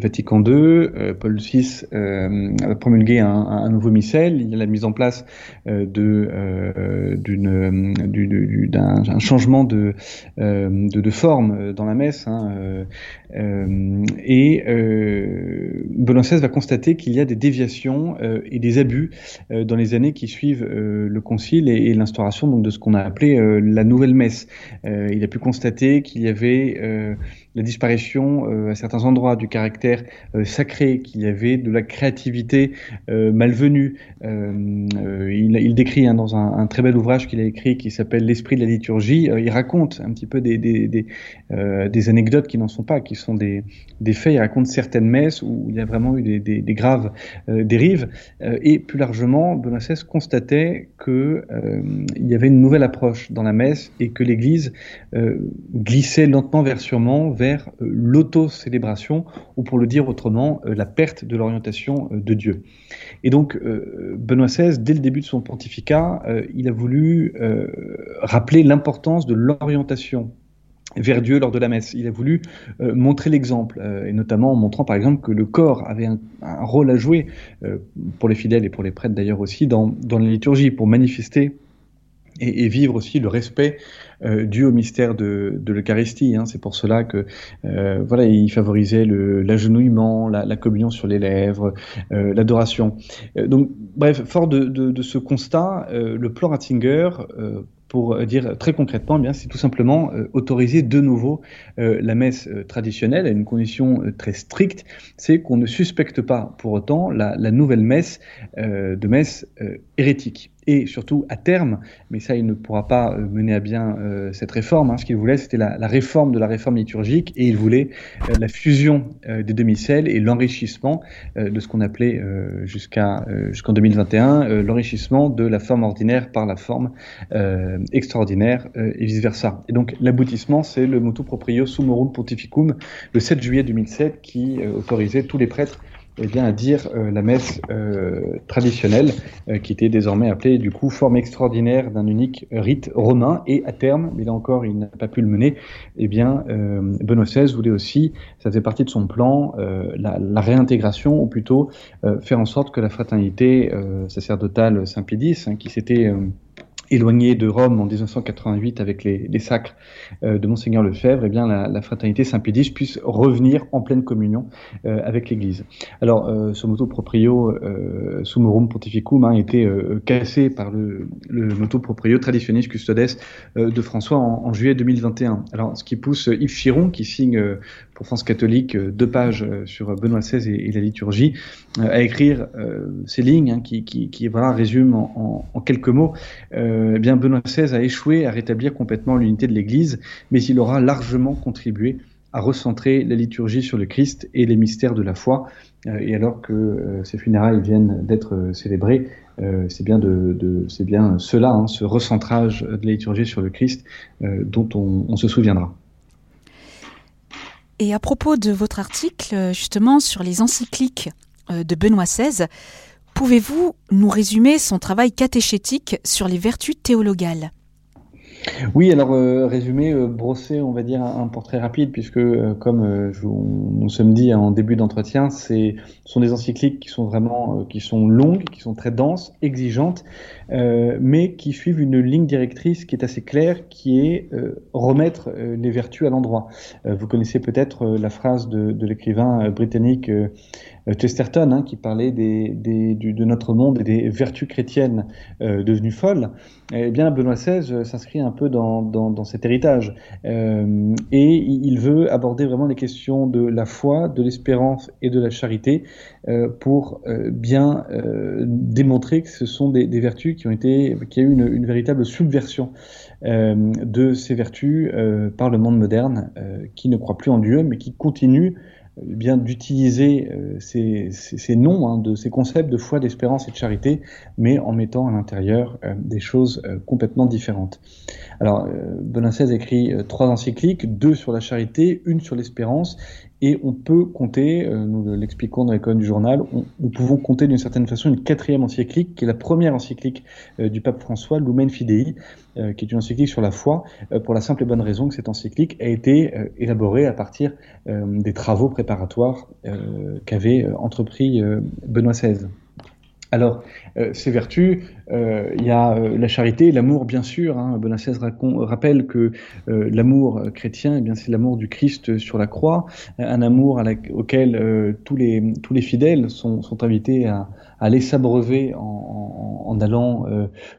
Vatican 0.00 0.42
II, 0.42 0.88
Paul 1.20 1.38
VI 1.38 1.82
a 1.92 2.74
promulgué 2.76 3.18
un, 3.18 3.68
nouveau 3.68 3.90
missel. 3.90 4.40
Il 4.40 4.48
y 4.48 4.54
a 4.54 4.56
la 4.56 4.64
mise 4.66 4.84
en 4.84 4.92
place 4.92 5.26
d'un 5.66 5.84
changement 9.18 9.64
de, 9.64 9.94
forme 11.10 11.72
dans 11.72 11.84
la 11.84 11.94
messe. 11.94 12.26
Hein, 12.26 12.86
et 13.34 14.62
Benoît 15.88 16.22
XVI 16.22 16.40
va 16.40 16.48
constater 16.48 16.96
qu'il 16.96 17.12
y 17.12 17.20
a 17.20 17.24
des 17.24 17.36
déviations 17.36 18.16
et 18.44 18.58
des 18.58 18.78
abus 18.78 19.10
dans 19.50 19.76
les 19.76 19.94
années 19.94 20.12
qui 20.12 20.28
suivent 20.28 20.64
le 20.64 21.20
Concile 21.20 21.68
et, 21.68 21.90
et 21.90 21.94
l'instauration 21.94 22.46
donc 22.48 22.62
de 22.62 22.70
ce 22.70 22.78
qu'on 22.78 22.94
a 22.94 23.00
appelé 23.00 23.60
la 23.60 23.84
nouvelle 23.84 24.14
messe. 24.14 24.46
il 24.84 25.22
a 25.22 25.28
pu 25.28 25.38
constater 25.38 26.02
qu'il 26.02 26.13
y 26.22 26.28
avait 26.28 26.76
euh, 26.80 27.14
la 27.54 27.62
disparition 27.62 28.50
euh, 28.50 28.70
à 28.70 28.74
certains 28.74 29.04
endroits 29.04 29.36
du 29.36 29.48
caractère 29.48 30.02
euh, 30.34 30.44
sacré, 30.44 31.00
qu'il 31.00 31.22
y 31.22 31.26
avait 31.26 31.56
de 31.56 31.70
la 31.70 31.82
créativité 31.82 32.72
euh, 33.08 33.32
malvenue. 33.32 33.96
Il, 34.22 35.74
décrit 35.74 36.06
hein, 36.06 36.14
dans 36.14 36.36
un, 36.36 36.66
très 36.66 36.82
bel 36.82 36.96
ouvrage 36.96 37.26
qu'il 37.26 37.40
a 37.40 37.44
écrit 37.44 37.76
qui 37.76 37.90
s'appelle 37.90 38.24
L'esprit 38.24 38.56
de 38.56 38.60
la 38.62 38.66
liturgie. 38.66 39.24
il 39.36 39.50
raconte 39.50 40.00
un 40.04 40.12
petit 40.12 40.26
peu 40.26 40.40
des, 40.40 40.56
des, 40.56 40.88
des, 40.88 42.08
anecdotes 42.08 42.46
qui 42.46 42.56
n'en 42.58 42.68
sont 42.68 42.84
pas, 42.84 43.00
qui 43.00 43.16
sont 43.16 43.34
des, 43.34 43.64
faits. 44.12 44.34
Il 44.34 44.38
raconte 44.38 44.66
certaines 44.66 45.08
messes 45.08 45.42
où 45.42 45.66
il 45.68 45.74
y 45.74 45.80
a 45.80 45.84
vraiment 45.84 46.16
eu 46.16 46.40
des, 46.40 46.74
graves 46.74 47.12
dérives. 47.48 48.08
et 48.40 48.78
plus 48.78 48.98
largement, 48.98 49.56
XVI 49.56 50.04
constatait 50.08 50.88
que 50.96 51.44
il 52.16 52.26
y 52.26 52.34
avait 52.34 52.48
une 52.48 52.60
nouvelle 52.60 52.84
approche 52.84 53.32
dans 53.32 53.42
la 53.42 53.52
messe 53.52 53.92
et 54.00 54.10
que 54.10 54.22
l'Église 54.22 54.72
glissait 55.74 56.26
lentement 56.26 56.62
vers 56.62 56.80
sûrement 56.80 57.30
euh, 57.52 57.64
l'auto-célébration, 57.80 59.24
ou 59.56 59.62
pour 59.62 59.78
le 59.78 59.86
dire 59.86 60.08
autrement, 60.08 60.60
euh, 60.66 60.74
la 60.74 60.86
perte 60.86 61.24
de 61.24 61.36
l'orientation 61.36 62.08
euh, 62.12 62.20
de 62.20 62.34
Dieu. 62.34 62.62
Et 63.22 63.30
donc, 63.30 63.58
Benoît 63.58 64.46
XVI, 64.46 64.78
dès 64.78 64.92
le 64.92 64.98
début 64.98 65.20
de 65.20 65.24
son 65.24 65.40
pontificat, 65.40 66.22
il 66.54 66.68
a 66.68 66.72
voulu 66.72 67.34
rappeler 68.20 68.62
l'importance 68.62 69.26
de 69.26 69.32
l'orientation 69.34 70.30
vers 70.96 71.22
Dieu 71.22 71.38
lors 71.38 71.50
de 71.50 71.58
la 71.58 71.68
messe. 71.68 71.94
Il 71.94 72.06
a 72.06 72.10
voulu 72.10 72.42
montrer 72.80 73.30
l'exemple, 73.30 73.80
et 74.06 74.12
notamment 74.12 74.52
en 74.52 74.56
montrant 74.56 74.84
par 74.84 74.94
exemple 74.94 75.22
que 75.22 75.32
le 75.32 75.46
corps 75.46 75.88
avait 75.88 76.04
un, 76.04 76.18
rôle 76.64 76.90
à 76.90 76.96
jouer, 76.96 77.26
pour 78.18 78.28
les 78.28 78.34
fidèles 78.34 78.66
et 78.66 78.70
pour 78.70 78.82
les 78.82 78.90
prêtres 78.90 79.14
d'ailleurs 79.14 79.40
aussi, 79.40 79.66
dans, 79.66 79.86
dans 79.86 80.18
la 80.18 80.28
liturgie, 80.28 80.70
pour 80.70 80.86
manifester 80.86 81.56
et, 82.40 82.68
vivre 82.68 82.94
aussi 82.94 83.20
le 83.20 83.28
respect 83.28 83.78
euh, 84.24 84.44
dû 84.44 84.64
au 84.64 84.72
mystère 84.72 85.14
de, 85.14 85.54
de 85.56 85.72
l'Eucharistie. 85.72 86.36
Hein. 86.36 86.46
C'est 86.46 86.60
pour 86.60 86.74
cela 86.74 87.04
que 87.04 87.26
euh, 87.64 88.02
voilà, 88.06 88.24
il 88.24 88.50
favorisait 88.50 89.04
l'agenouillement, 89.04 90.28
la, 90.28 90.44
la, 90.44 90.56
communion 90.56 90.90
sur 90.90 91.06
les 91.06 91.18
lèvres, 91.18 91.74
euh, 92.12 92.34
l'adoration. 92.34 92.96
Euh, 93.36 93.46
donc, 93.46 93.70
bref, 93.96 94.22
fort 94.24 94.48
de, 94.48 94.64
de, 94.64 94.90
de 94.90 95.02
ce 95.02 95.18
constat, 95.18 95.86
euh, 95.90 96.16
le 96.18 96.32
plan 96.32 96.48
Ratzinger 96.48 97.10
pour 97.94 98.26
dire 98.26 98.58
très 98.58 98.72
concrètement, 98.72 99.18
eh 99.18 99.22
bien 99.22 99.32
c'est 99.32 99.46
tout 99.46 99.56
simplement 99.56 100.10
autoriser 100.32 100.82
de 100.82 101.00
nouveau 101.00 101.42
la 101.76 102.16
messe 102.16 102.48
traditionnelle 102.66 103.24
à 103.24 103.30
une 103.30 103.44
condition 103.44 104.02
très 104.18 104.32
stricte, 104.32 104.84
c'est 105.16 105.42
qu'on 105.42 105.56
ne 105.56 105.66
suspecte 105.66 106.20
pas 106.20 106.56
pour 106.58 106.72
autant 106.72 107.12
la, 107.12 107.36
nouvelle 107.52 107.82
messe 107.82 108.18
de 108.56 109.06
messe 109.06 109.46
hérétique 109.96 110.50
et 110.66 110.86
surtout 110.86 111.26
à 111.28 111.36
terme, 111.36 111.80
mais 112.10 112.20
ça 112.20 112.36
il 112.36 112.46
ne 112.46 112.54
pourra 112.54 112.88
pas 112.88 113.12
euh, 113.12 113.26
mener 113.30 113.54
à 113.54 113.60
bien 113.60 113.96
euh, 113.98 114.32
cette 114.32 114.50
réforme, 114.50 114.90
hein. 114.90 114.96
ce 114.96 115.04
qu'il 115.04 115.16
voulait 115.16 115.36
c'était 115.36 115.56
la, 115.56 115.76
réforme 115.86 116.32
de 116.32 116.38
la 116.38 116.46
réforme 116.46 116.76
liturgique 116.76 117.32
et 117.36 117.46
il 117.46 117.56
voulait 117.56 117.90
euh, 118.28 118.34
la 118.40 118.48
fusion 118.48 119.04
des 119.26 119.52
demi-celles 119.52 120.08
et 120.08 120.20
l'enrichissement 120.20 121.02
de 121.36 121.60
ce 121.60 121.68
qu'on 121.68 121.80
appelait 121.80 122.20
jusqu'en 122.64 123.72
2021 123.72 124.62
l'enrichissement 124.62 125.28
de 125.30 125.44
la 125.44 125.58
forme 125.58 125.82
ordinaire 125.82 126.30
par 126.30 126.46
la 126.46 126.56
forme 126.56 126.92
extraordinaire 127.92 128.68
et 128.74 129.04
vice-versa. 129.04 129.62
Et 129.68 129.72
donc 129.72 129.94
l'aboutissement 130.00 130.62
c'est 130.62 130.86
le 130.86 131.00
motu 131.00 131.22
proprio 131.22 131.66
summorum 131.66 132.12
pontificum 132.12 132.74
le 133.12 133.20
7 133.20 133.42
juillet 133.42 133.62
2007 133.62 134.20
qui 134.22 134.58
autorisait 134.66 135.24
tous 135.24 135.38
les 135.38 135.46
prêtres 135.46 135.80
eh 136.16 136.28
bien, 136.28 136.44
à 136.44 136.52
dire 136.52 136.88
euh, 136.94 137.10
la 137.10 137.22
messe 137.22 137.60
euh, 137.70 138.38
traditionnelle, 138.46 139.10
euh, 139.48 139.58
qui 139.58 139.72
était 139.72 139.88
désormais 139.88 140.30
appelée 140.30 140.58
du 140.58 140.70
coup 140.70 140.88
forme 140.88 141.16
extraordinaire 141.16 141.90
d'un 141.90 142.06
unique 142.06 142.46
rite 142.52 142.88
romain. 142.94 143.42
Et 143.48 143.64
à 143.66 143.72
terme, 143.72 144.12
mais 144.14 144.22
là 144.22 144.32
encore, 144.32 144.64
il 144.64 144.78
n'a 144.78 144.86
pas 144.86 145.08
pu 145.08 145.22
le 145.22 145.26
mener. 145.26 145.56
Eh 145.96 146.06
bien, 146.06 146.44
Benoît 146.46 147.24
XVI 147.24 147.52
voulait 147.52 147.70
aussi, 147.70 148.12
ça 148.38 148.50
faisait 148.50 148.60
partie 148.60 148.84
de 148.84 148.90
son 148.90 149.06
plan, 149.06 149.54
la, 149.96 150.18
la, 150.18 150.40
réintégration, 150.40 151.20
ou 151.20 151.26
plutôt 151.26 151.70
faire 152.22 152.40
en 152.40 152.44
sorte 152.44 152.72
que 152.72 152.80
la 152.80 152.88
fraternité 152.88 153.72
sacerdotale 154.08 154.86
Saint-Pédis, 154.86 155.44
hein, 155.46 155.56
qui 155.56 155.68
s'était 155.68 156.12
éloigné 156.90 157.34
de 157.34 157.48
Rome 157.48 157.80
en 157.80 157.84
1988 157.84 158.80
avec 158.80 159.04
les, 159.04 159.26
les 159.28 159.38
sacres 159.38 159.74
euh, 160.22 160.38
de 160.38 160.46
Monseigneur 160.46 160.82
Lefebvre, 160.82 161.24
eh 161.24 161.28
bien 161.28 161.46
la, 161.46 161.68
la 161.68 161.82
fraternité 161.82 162.24
Saint-Pédis 162.24 162.70
puisse 162.70 162.98
revenir 163.02 163.64
en 163.72 163.80
pleine 163.80 164.04
communion 164.04 164.46
euh, 164.84 165.00
avec 165.04 165.30
l'Église. 165.30 165.64
Alors, 166.00 166.28
euh, 166.28 166.52
ce 166.54 166.66
moto 166.66 166.86
proprio 166.86 167.50
euh, 167.50 168.22
Summorum 168.24 168.68
Pontificum 168.68 169.24
a 169.24 169.28
hein, 169.28 169.32
été 169.34 169.64
euh, 169.64 170.02
cassé 170.04 170.50
par 170.50 170.70
le, 170.70 171.08
le 171.28 171.54
proprio 171.78 172.18
Traditionis 172.18 172.68
Custodes 172.68 172.94
de 173.56 173.82
François 173.82 174.18
en, 174.18 174.46
en, 174.46 174.52
juillet 174.52 174.74
2021. 174.74 175.44
Alors, 175.52 175.76
ce 175.76 175.82
qui 175.82 175.96
pousse 175.96 176.28
Yves 176.28 176.54
Chiron, 176.54 176.90
qui 176.90 177.04
signe 177.04 177.42
pour 177.94 178.06
France 178.06 178.22
catholique 178.22 178.76
deux 178.76 179.08
pages 179.08 179.46
sur 179.66 179.94
Benoît 179.96 180.20
XVI 180.20 180.50
et, 180.50 180.72
la 180.72 180.80
liturgie, 180.80 181.34
à 181.80 182.00
écrire 182.02 182.48
ces 183.06 183.22
lignes 183.22 183.52
hein, 183.52 183.60
qui, 183.60 183.84
qui, 183.84 184.10
qui 184.10 184.28
résument 184.28 185.44
en, 185.54 185.60
quelques 185.60 185.88
mots 185.88 186.14
euh, 186.54 186.94
eh 186.96 186.98
bien 186.98 187.16
Benoît 187.16 187.40
XVI 187.40 187.74
a 187.74 187.82
échoué 187.82 188.26
à 188.26 188.30
rétablir 188.30 188.74
complètement 188.74 189.16
l'unité 189.16 189.46
de 189.46 189.52
l'Église, 189.52 190.00
mais 190.30 190.42
il 190.42 190.58
aura 190.58 190.80
largement 190.80 191.34
contribué 191.34 191.98
à 192.32 192.40
recentrer 192.40 193.04
la 193.04 193.14
liturgie 193.14 193.62
sur 193.62 193.78
le 193.78 193.86
Christ 193.86 194.28
et 194.34 194.44
les 194.44 194.56
mystères 194.56 194.94
de 194.94 195.02
la 195.02 195.14
foi. 195.14 195.46
Euh, 195.86 195.98
et 196.00 196.14
alors 196.14 196.40
que 196.40 196.52
euh, 196.52 197.04
ces 197.04 197.18
funérailles 197.18 197.60
viennent 197.60 198.04
d'être 198.04 198.50
célébrées, 198.52 199.08
c'est 199.68 199.82
bien, 199.82 199.98
de, 199.98 200.64
bien 200.82 201.18
cela, 201.18 201.50
hein, 201.50 201.66
ce 201.66 201.84
recentrage 201.84 202.62
de 202.62 202.86
la 202.86 202.92
liturgie 202.92 203.26
sur 203.26 203.42
le 203.42 203.50
Christ, 203.50 203.84
dont 204.20 204.68
on, 204.76 205.06
on 205.08 205.16
se 205.16 205.26
souviendra. 205.26 205.74
Et 207.78 207.94
à 207.94 207.98
propos 207.98 208.36
de 208.36 208.52
votre 208.52 208.78
article, 208.78 209.52
justement, 209.52 210.00
sur 210.00 210.22
les 210.22 210.40
encycliques 210.40 211.10
de 211.50 211.74
Benoît 211.74 212.04
XVI, 212.04 212.46
Pouvez-vous 213.14 213.76
nous 213.92 214.08
résumer 214.08 214.58
son 214.58 214.78
travail 214.80 215.12
catéchétique 215.12 215.96
sur 216.04 216.26
les 216.26 216.36
vertus 216.36 216.74
théologales? 216.82 217.52
Oui, 218.74 218.92
alors 218.92 219.12
euh, 219.12 219.46
résumé, 219.46 219.92
euh, 219.92 220.06
brosser, 220.06 220.60
on 220.60 220.72
va 220.72 220.82
dire 220.82 221.02
un, 221.02 221.28
portrait 221.28 221.58
rapide, 221.58 221.92
puisque 221.92 222.18
euh, 222.18 222.54
comme 222.54 223.12
je, 223.12 223.26
sommes 223.88 224.14
dit 224.14 224.34
en 224.34 224.50
début 224.50 224.76
d'entretien, 224.76 225.30
c'est 225.30 225.76
sont 226.04 226.20
des 226.20 226.32
encycliques 226.32 226.80
qui 226.80 226.88
sont 226.88 227.04
vraiment, 227.04 227.64
qui 227.64 227.80
sont 227.80 228.06
longues, 228.08 228.44
qui 228.44 228.60
sont 228.60 228.74
très 228.74 228.90
denses, 228.90 229.32
exigeantes, 229.42 230.04
mais 230.50 231.34
qui 231.34 231.52
suivent 231.52 231.80
une 231.80 231.98
ligne 231.98 232.26
directrice 232.26 232.84
qui 232.84 232.94
est 232.94 233.04
assez 233.04 233.22
claire, 233.22 233.68
qui 233.68 234.00
est 234.00 234.28
remettre 234.72 235.30
les 235.30 235.70
vertus 235.70 236.06
à 236.06 236.10
l'endroit. 236.10 236.48
vous 236.84 237.06
connaissez 237.06 237.40
peut-être 237.40 237.86
la 237.86 238.10
phrase 238.10 238.48
de, 238.48 238.72
de 238.72 238.86
l'écrivain 238.86 239.50
britannique 239.50 240.10
Chesterton, 240.92 241.50
hein, 241.52 241.62
qui 241.62 241.76
parlait 241.76 242.12
des, 242.12 242.50
des, 242.50 242.94
de 242.94 243.24
notre 243.24 243.54
monde 243.54 243.80
et 243.80 243.84
des 243.84 244.08
vertus 244.08 244.48
chrétiennes 244.48 245.06
devenues 245.40 245.90
folles, 245.90 246.30
eh 246.72 246.90
bien 246.90 247.10
Benoît 247.10 247.34
XVI 247.34 247.84
s'inscrit 247.84 248.20
un 248.20 248.30
peu 248.30 248.48
dans, 248.48 248.82
dans, 248.82 249.10
dans 249.10 249.24
cet 249.24 249.44
héritage. 249.44 249.94
et 250.24 250.96
il 251.12 251.78
veut 251.78 252.12
aborder 252.12 252.46
vraiment 252.46 252.66
les 252.66 252.74
questions 252.74 253.26
de 253.26 253.44
la 253.46 253.64
foi, 253.64 254.08
de 254.08 254.22
l'espérance 254.22 254.90
et 255.00 255.10
de 255.10 255.20
la 255.20 255.30
charité 255.30 255.84
pour 256.60 257.00
bien 257.30 257.86
démontrer 258.44 259.22
que 259.22 259.30
ce 259.30 259.46
sont 259.46 259.70
des, 259.70 259.86
des, 259.86 260.00
vertus 260.00 260.36
qui 260.36 260.46
ont 260.46 260.52
été, 260.52 260.96
qui 261.10 261.20
a 261.20 261.22
eu 261.22 261.32
une, 261.32 261.46
une 261.46 261.66
véritable 261.66 262.04
subversion 262.04 262.70
de 263.22 264.12
ces 264.12 264.34
vertus 264.34 264.92
par 265.36 265.50
le 265.50 265.58
monde 265.58 265.78
moderne 265.78 266.30
qui 266.74 266.88
ne 266.88 266.96
croit 266.96 267.16
plus 267.16 267.30
en 267.30 267.38
Dieu, 267.38 267.62
mais 267.62 267.78
qui 267.78 267.94
continue 267.94 268.56
euh, 268.98 269.02
bien 269.04 269.36
d'utiliser 269.36 270.30
euh, 270.30 270.58
ces, 270.60 271.08
ces, 271.10 271.56
noms 271.56 271.88
hein, 271.88 271.98
de 271.98 272.14
ces 272.14 272.30
concepts 272.30 272.70
de 272.70 272.76
foi, 272.76 273.00
d'espérance 273.00 273.48
et 273.48 273.50
de 273.50 273.56
charité, 273.56 274.02
mais 274.38 274.58
en 274.58 274.72
mettant 274.72 275.06
à 275.06 275.10
l'intérieur 275.10 275.78
euh, 275.84 275.94
des 275.98 276.20
choses 276.20 276.62
complètement 276.86 277.26
différentes. 277.26 277.80
Alors, 278.40 278.66
Benoît 279.00 279.30
XVI 279.30 279.52
écrit 279.52 279.92
trois 280.08 280.26
encycliques, 280.26 280.98
deux 280.98 281.14
sur 281.14 281.32
la 281.32 281.40
charité, 281.40 282.02
une 282.04 282.20
sur 282.20 282.36
l'espérance, 282.36 282.96
et 283.46 283.58
on 283.62 283.72
peut 283.72 284.04
compter, 284.04 284.68
nous 284.68 285.14
l'expliquons 285.16 285.64
dans 285.64 285.72
les 285.72 285.78
colonnes 285.78 285.98
du 285.98 286.04
journal, 286.04 286.42
nous 286.80 286.88
pouvons 286.90 287.16
compter 287.16 287.46
d'une 287.46 287.58
certaine 287.58 287.86
façon 287.86 288.08
une 288.08 288.22
quatrième 288.22 288.62
encyclique, 288.62 289.14
qui 289.14 289.24
est 289.24 289.26
la 289.26 289.34
première 289.34 289.74
encyclique 289.74 290.24
du 290.58 290.80
pape 290.80 291.00
François, 291.00 291.38
Lumen 291.40 291.70
Fidei, 291.70 292.14
qui 292.54 292.84
est 292.84 292.90
une 292.90 292.98
encyclique 292.98 293.28
sur 293.28 293.40
la 293.40 293.50
foi, 293.50 293.84
pour 294.24 294.34
la 294.34 294.40
simple 294.40 294.62
et 294.62 294.66
bonne 294.66 294.80
raison 294.80 295.08
que 295.08 295.14
cette 295.14 295.28
encyclique 295.28 295.76
a 295.80 295.86
été 295.86 296.32
élaborée 296.58 297.06
à 297.06 297.12
partir 297.12 297.52
des 297.86 298.32
travaux 298.32 298.68
préparatoire 298.68 299.48
euh, 299.66 300.18
qu'avait 300.26 300.64
euh, 300.64 300.76
entrepris 300.76 301.40
euh, 301.40 301.60
Benoît 301.86 302.12
XVI. 302.12 302.46
Alors, 303.34 303.64
ces 304.12 304.30
vertus, 304.30 304.84
il 305.10 305.64
y 305.64 305.70
a 305.70 305.98
la 305.98 306.28
charité, 306.28 306.70
l'amour, 306.70 307.04
bien 307.04 307.24
sûr. 307.24 307.58
Hein. 307.58 307.80
Rappelle 308.58 309.06
que 309.06 309.32
l'amour 309.66 310.42
chrétien, 310.54 311.02
eh 311.04 311.14
c'est 311.16 311.32
l'amour 311.32 311.56
du 311.56 311.68
Christ 311.68 312.18
sur 312.18 312.38
la 312.38 312.46
croix, 312.46 312.86
un 313.18 313.42
amour 313.42 313.82
auquel 314.12 314.96
tous, 315.04 315.16
les, 315.16 315.82
fidèles 315.82 316.30
sont, 316.30 316.60
invités 316.82 317.26
à, 317.26 317.48
aller 317.80 318.00
s'abreuver 318.00 318.72
en, 318.74 319.64
en, 319.66 319.80
allant 319.80 320.26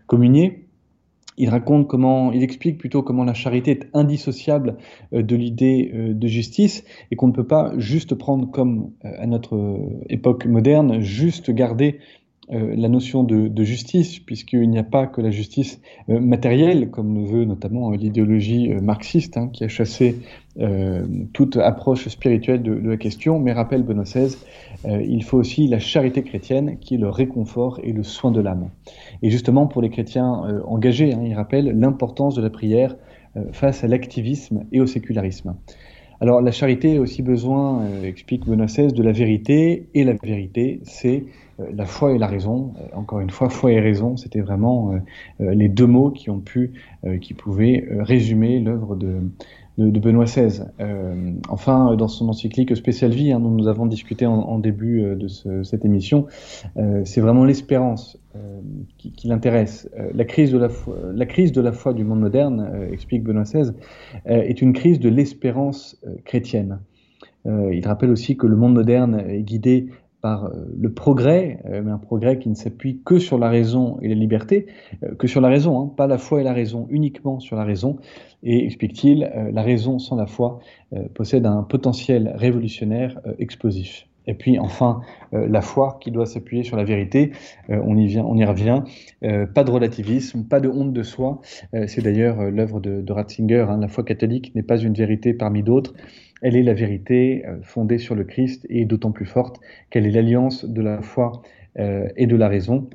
communier 0.08 0.66
il 1.38 1.50
raconte 1.50 1.88
comment, 1.88 2.32
il 2.32 2.44
explique 2.44 2.78
plutôt 2.78 3.04
comment 3.04 3.24
la 3.24 3.34
charité 3.34 3.72
est 3.72 3.90
indissociable 3.94 4.78
euh, 5.14 5.22
de 5.22 5.36
l'idée 5.36 5.92
euh, 5.94 6.14
de 6.14 6.28
justice 6.28 6.84
et 7.12 7.16
qu'on 7.16 7.28
ne 7.28 7.34
peut 7.34 7.48
pas 7.48 7.74
juste 7.78 8.16
prendre 8.16 8.50
comme 8.50 8.92
euh, 9.04 9.12
à 9.18 9.28
notre 9.28 9.80
époque 10.10 10.46
moderne, 10.46 11.02
juste 11.02 11.52
garder 11.52 12.00
la 12.50 12.90
notion 12.90 13.24
de, 13.24 13.64
justice, 13.64 14.20
puisqu'il 14.20 14.70
n'y 14.70 14.78
a 14.78 14.84
pas 14.84 15.08
que 15.08 15.20
la 15.20 15.32
justice 15.32 15.82
matérielle, 16.08 16.92
comme 16.92 17.16
le 17.16 17.26
veut 17.26 17.46
notamment 17.46 17.90
l'idéologie 17.92 18.70
marxiste, 18.82 19.38
hein, 19.38 19.50
qui 19.52 19.64
a 19.64 19.68
chassé 19.68 20.18
toute 21.34 21.58
approche 21.58 22.08
spirituelle 22.08 22.62
de, 22.62 22.74
la 22.74 22.98
question, 22.98 23.40
mais 23.40 23.52
rappelle 23.52 23.84
Benoît 23.84 24.04
XVI, 24.04 24.36
il 24.86 25.24
faut 25.24 25.38
aussi 25.38 25.68
la 25.68 25.80
charité 25.80 26.24
chrétienne, 26.24 26.78
qui 26.80 26.96
est 26.96 27.00
le 27.00 27.10
réconfort 27.10 27.80
et 27.84 27.94
le 27.94 28.04
soin 28.04 28.32
de 28.32 28.42
l'âme. 28.42 28.70
Et 29.22 29.30
justement, 29.30 29.68
pour 29.68 29.82
les 29.82 29.90
chrétiens 29.90 30.44
euh, 30.46 30.62
engagés, 30.66 31.14
hein, 31.14 31.22
il 31.26 31.34
rappelle 31.34 31.78
l'importance 31.80 32.36
de 32.36 32.42
la 32.42 32.50
prière 32.50 32.96
euh, 33.38 33.44
face 33.52 33.84
à 33.84 33.88
l'activisme 33.88 34.66
et 34.72 34.82
au 34.82 34.88
sécularisme. 34.88 35.56
Alors 36.22 36.42
la 36.42 36.52
charité 36.52 36.98
a 36.98 37.02
aussi 37.02 37.22
besoin, 37.22 37.82
euh, 37.82 38.04
explique 38.04 38.46
XVI, 38.46 38.88
de 38.88 39.04
la 39.04 39.12
vérité, 39.12 39.88
et 39.94 40.04
la 40.04 40.14
vérité, 40.14 40.80
c'est 40.84 41.26
la 41.74 41.86
foi 41.86 42.14
et 42.14 42.18
la 42.18 42.28
raison. 42.28 42.74
encore 42.94 43.22
une 43.22 43.30
fois, 43.30 43.50
foi 43.50 43.72
et 43.72 43.80
raison, 43.80 44.18
c'était 44.18 44.42
vraiment 44.42 44.94
les 45.40 45.70
deux 45.70 45.86
mots 45.86 46.12
qui 46.12 46.30
ont 46.30 46.42
pu, 46.42 46.74
qui 47.22 47.34
pouvaient 47.34 47.88
résumer 48.02 48.60
l'œuvre 48.60 48.98
de, 48.98 49.22
de, 49.78 50.00
Benoît 50.00 50.26
XVI. 50.26 50.64
Euh, 50.80 51.32
enfin, 51.50 51.96
dans 51.96 52.08
son 52.08 52.30
encyclique 52.30 52.76
Spécial 52.76 53.12
Vie, 53.12 53.32
hein, 53.32 53.40
dont 53.40 53.50
nous 53.50 53.68
avons 53.68 53.86
discuté 53.86 54.26
en, 54.26 54.60
début 54.60 55.04
euh, 55.04 55.16
de 55.16 55.28
cette 55.64 55.86
émission, 55.86 56.28
euh, 56.78 57.02
c'est 57.06 57.22
vraiment 57.22 57.44
l'espérance 57.44 58.18
qui, 58.98 59.28
l'intéresse. 59.30 59.90
la, 60.14 60.26
crise 60.26 60.52
de 60.52 60.58
la, 60.58 60.68
foi, 60.68 60.98
la 61.14 61.26
crise 61.26 61.54
de 61.54 61.62
la 61.62 61.72
foi 61.72 61.94
du 61.94 62.04
monde 62.04 62.20
moderne, 62.20 62.70
explique 62.92 63.24
Benoît 63.24 63.44
XVI, 63.44 63.72
est 64.26 64.62
une 64.62 64.74
crise 64.74 65.00
de 65.00 65.08
l'espérance 65.08 65.98
chrétienne. 66.26 66.80
il 67.46 67.82
rappelle 67.88 68.10
aussi 68.10 68.36
que 68.36 68.46
le 68.46 68.58
monde 68.58 68.74
moderne 68.74 69.24
est 69.26 69.44
guidé 69.44 69.88
par 70.26 70.50
le 70.76 70.92
progrès, 70.92 71.60
mais 71.70 71.92
un 71.92 72.00
progrès 72.00 72.40
qui 72.40 72.50
ne 72.50 72.56
s'appuie 72.56 73.00
que 73.06 73.20
sur 73.20 73.38
la 73.38 73.48
raison 73.48 74.00
et 74.02 74.08
la 74.08 74.16
liberté, 74.16 74.66
que 75.20 75.28
sur 75.28 75.40
la 75.40 75.50
raison, 75.50 75.80
hein, 75.80 75.92
pas 75.96 76.08
la 76.08 76.18
foi 76.18 76.42
et 76.42 76.44
la 76.44 76.54
raison, 76.54 76.88
uniquement 76.90 77.40
sur 77.40 77.56
la 77.56 77.64
raison, 77.64 78.00
et, 78.46 78.66
explique-t-il, 78.66 79.24
euh, 79.24 79.52
la 79.52 79.64
raison 79.64 80.00
sans 80.00 80.16
la 80.16 80.28
foi 80.28 80.60
euh, 80.94 81.08
possède 81.14 81.46
un 81.46 81.64
potentiel 81.64 82.34
révolutionnaire 82.36 83.20
euh, 83.26 83.34
explosif. 83.40 84.08
Et 84.28 84.34
puis 84.34 84.58
enfin, 84.58 85.02
la 85.32 85.62
foi 85.62 86.00
qui 86.02 86.10
doit 86.10 86.26
s'appuyer 86.26 86.64
sur 86.64 86.78
la 86.78 86.84
vérité, 86.84 87.32
on, 87.70 87.96
y 87.96 88.08
vient, 88.08 88.26
on 88.26 88.36
y 88.36 88.44
revient, 88.44 88.82
pas 89.22 89.64
de 89.64 89.70
relativisme, 89.70 90.46
pas 90.46 90.60
de 90.60 90.68
honte 90.68 90.94
de 90.94 91.04
soi. 91.04 91.42
c'est 91.86 92.02
d'ailleurs 92.02 92.42
l'œuvre 92.50 92.80
de, 92.80 93.12
Ratzinger, 93.12 93.68
hein. 93.70 93.78
la 93.80 93.88
foi 93.88 94.04
catholique 94.04 94.56
n'est 94.56 94.64
pas 94.64 94.80
une 94.80 94.96
vérité 94.96 95.36
parmi 95.36 95.62
d'autres, 95.62 95.94
elle 96.46 96.56
est 96.56 96.64
la 96.64 96.74
vérité 96.74 97.44
fondée 97.64 97.98
sur 97.98 98.14
le 98.16 98.24
Christ 98.24 98.68
et 98.70 98.86
d'autant 98.86 99.12
plus 99.12 99.26
forte 99.26 99.60
qu'elle 99.90 100.06
est 100.06 100.12
l'alliance 100.12 100.66
de 100.66 100.82
la 100.82 101.02
foi 101.02 101.42
et 101.78 102.28
de 102.28 102.36
la 102.36 102.48
raison. 102.48 102.88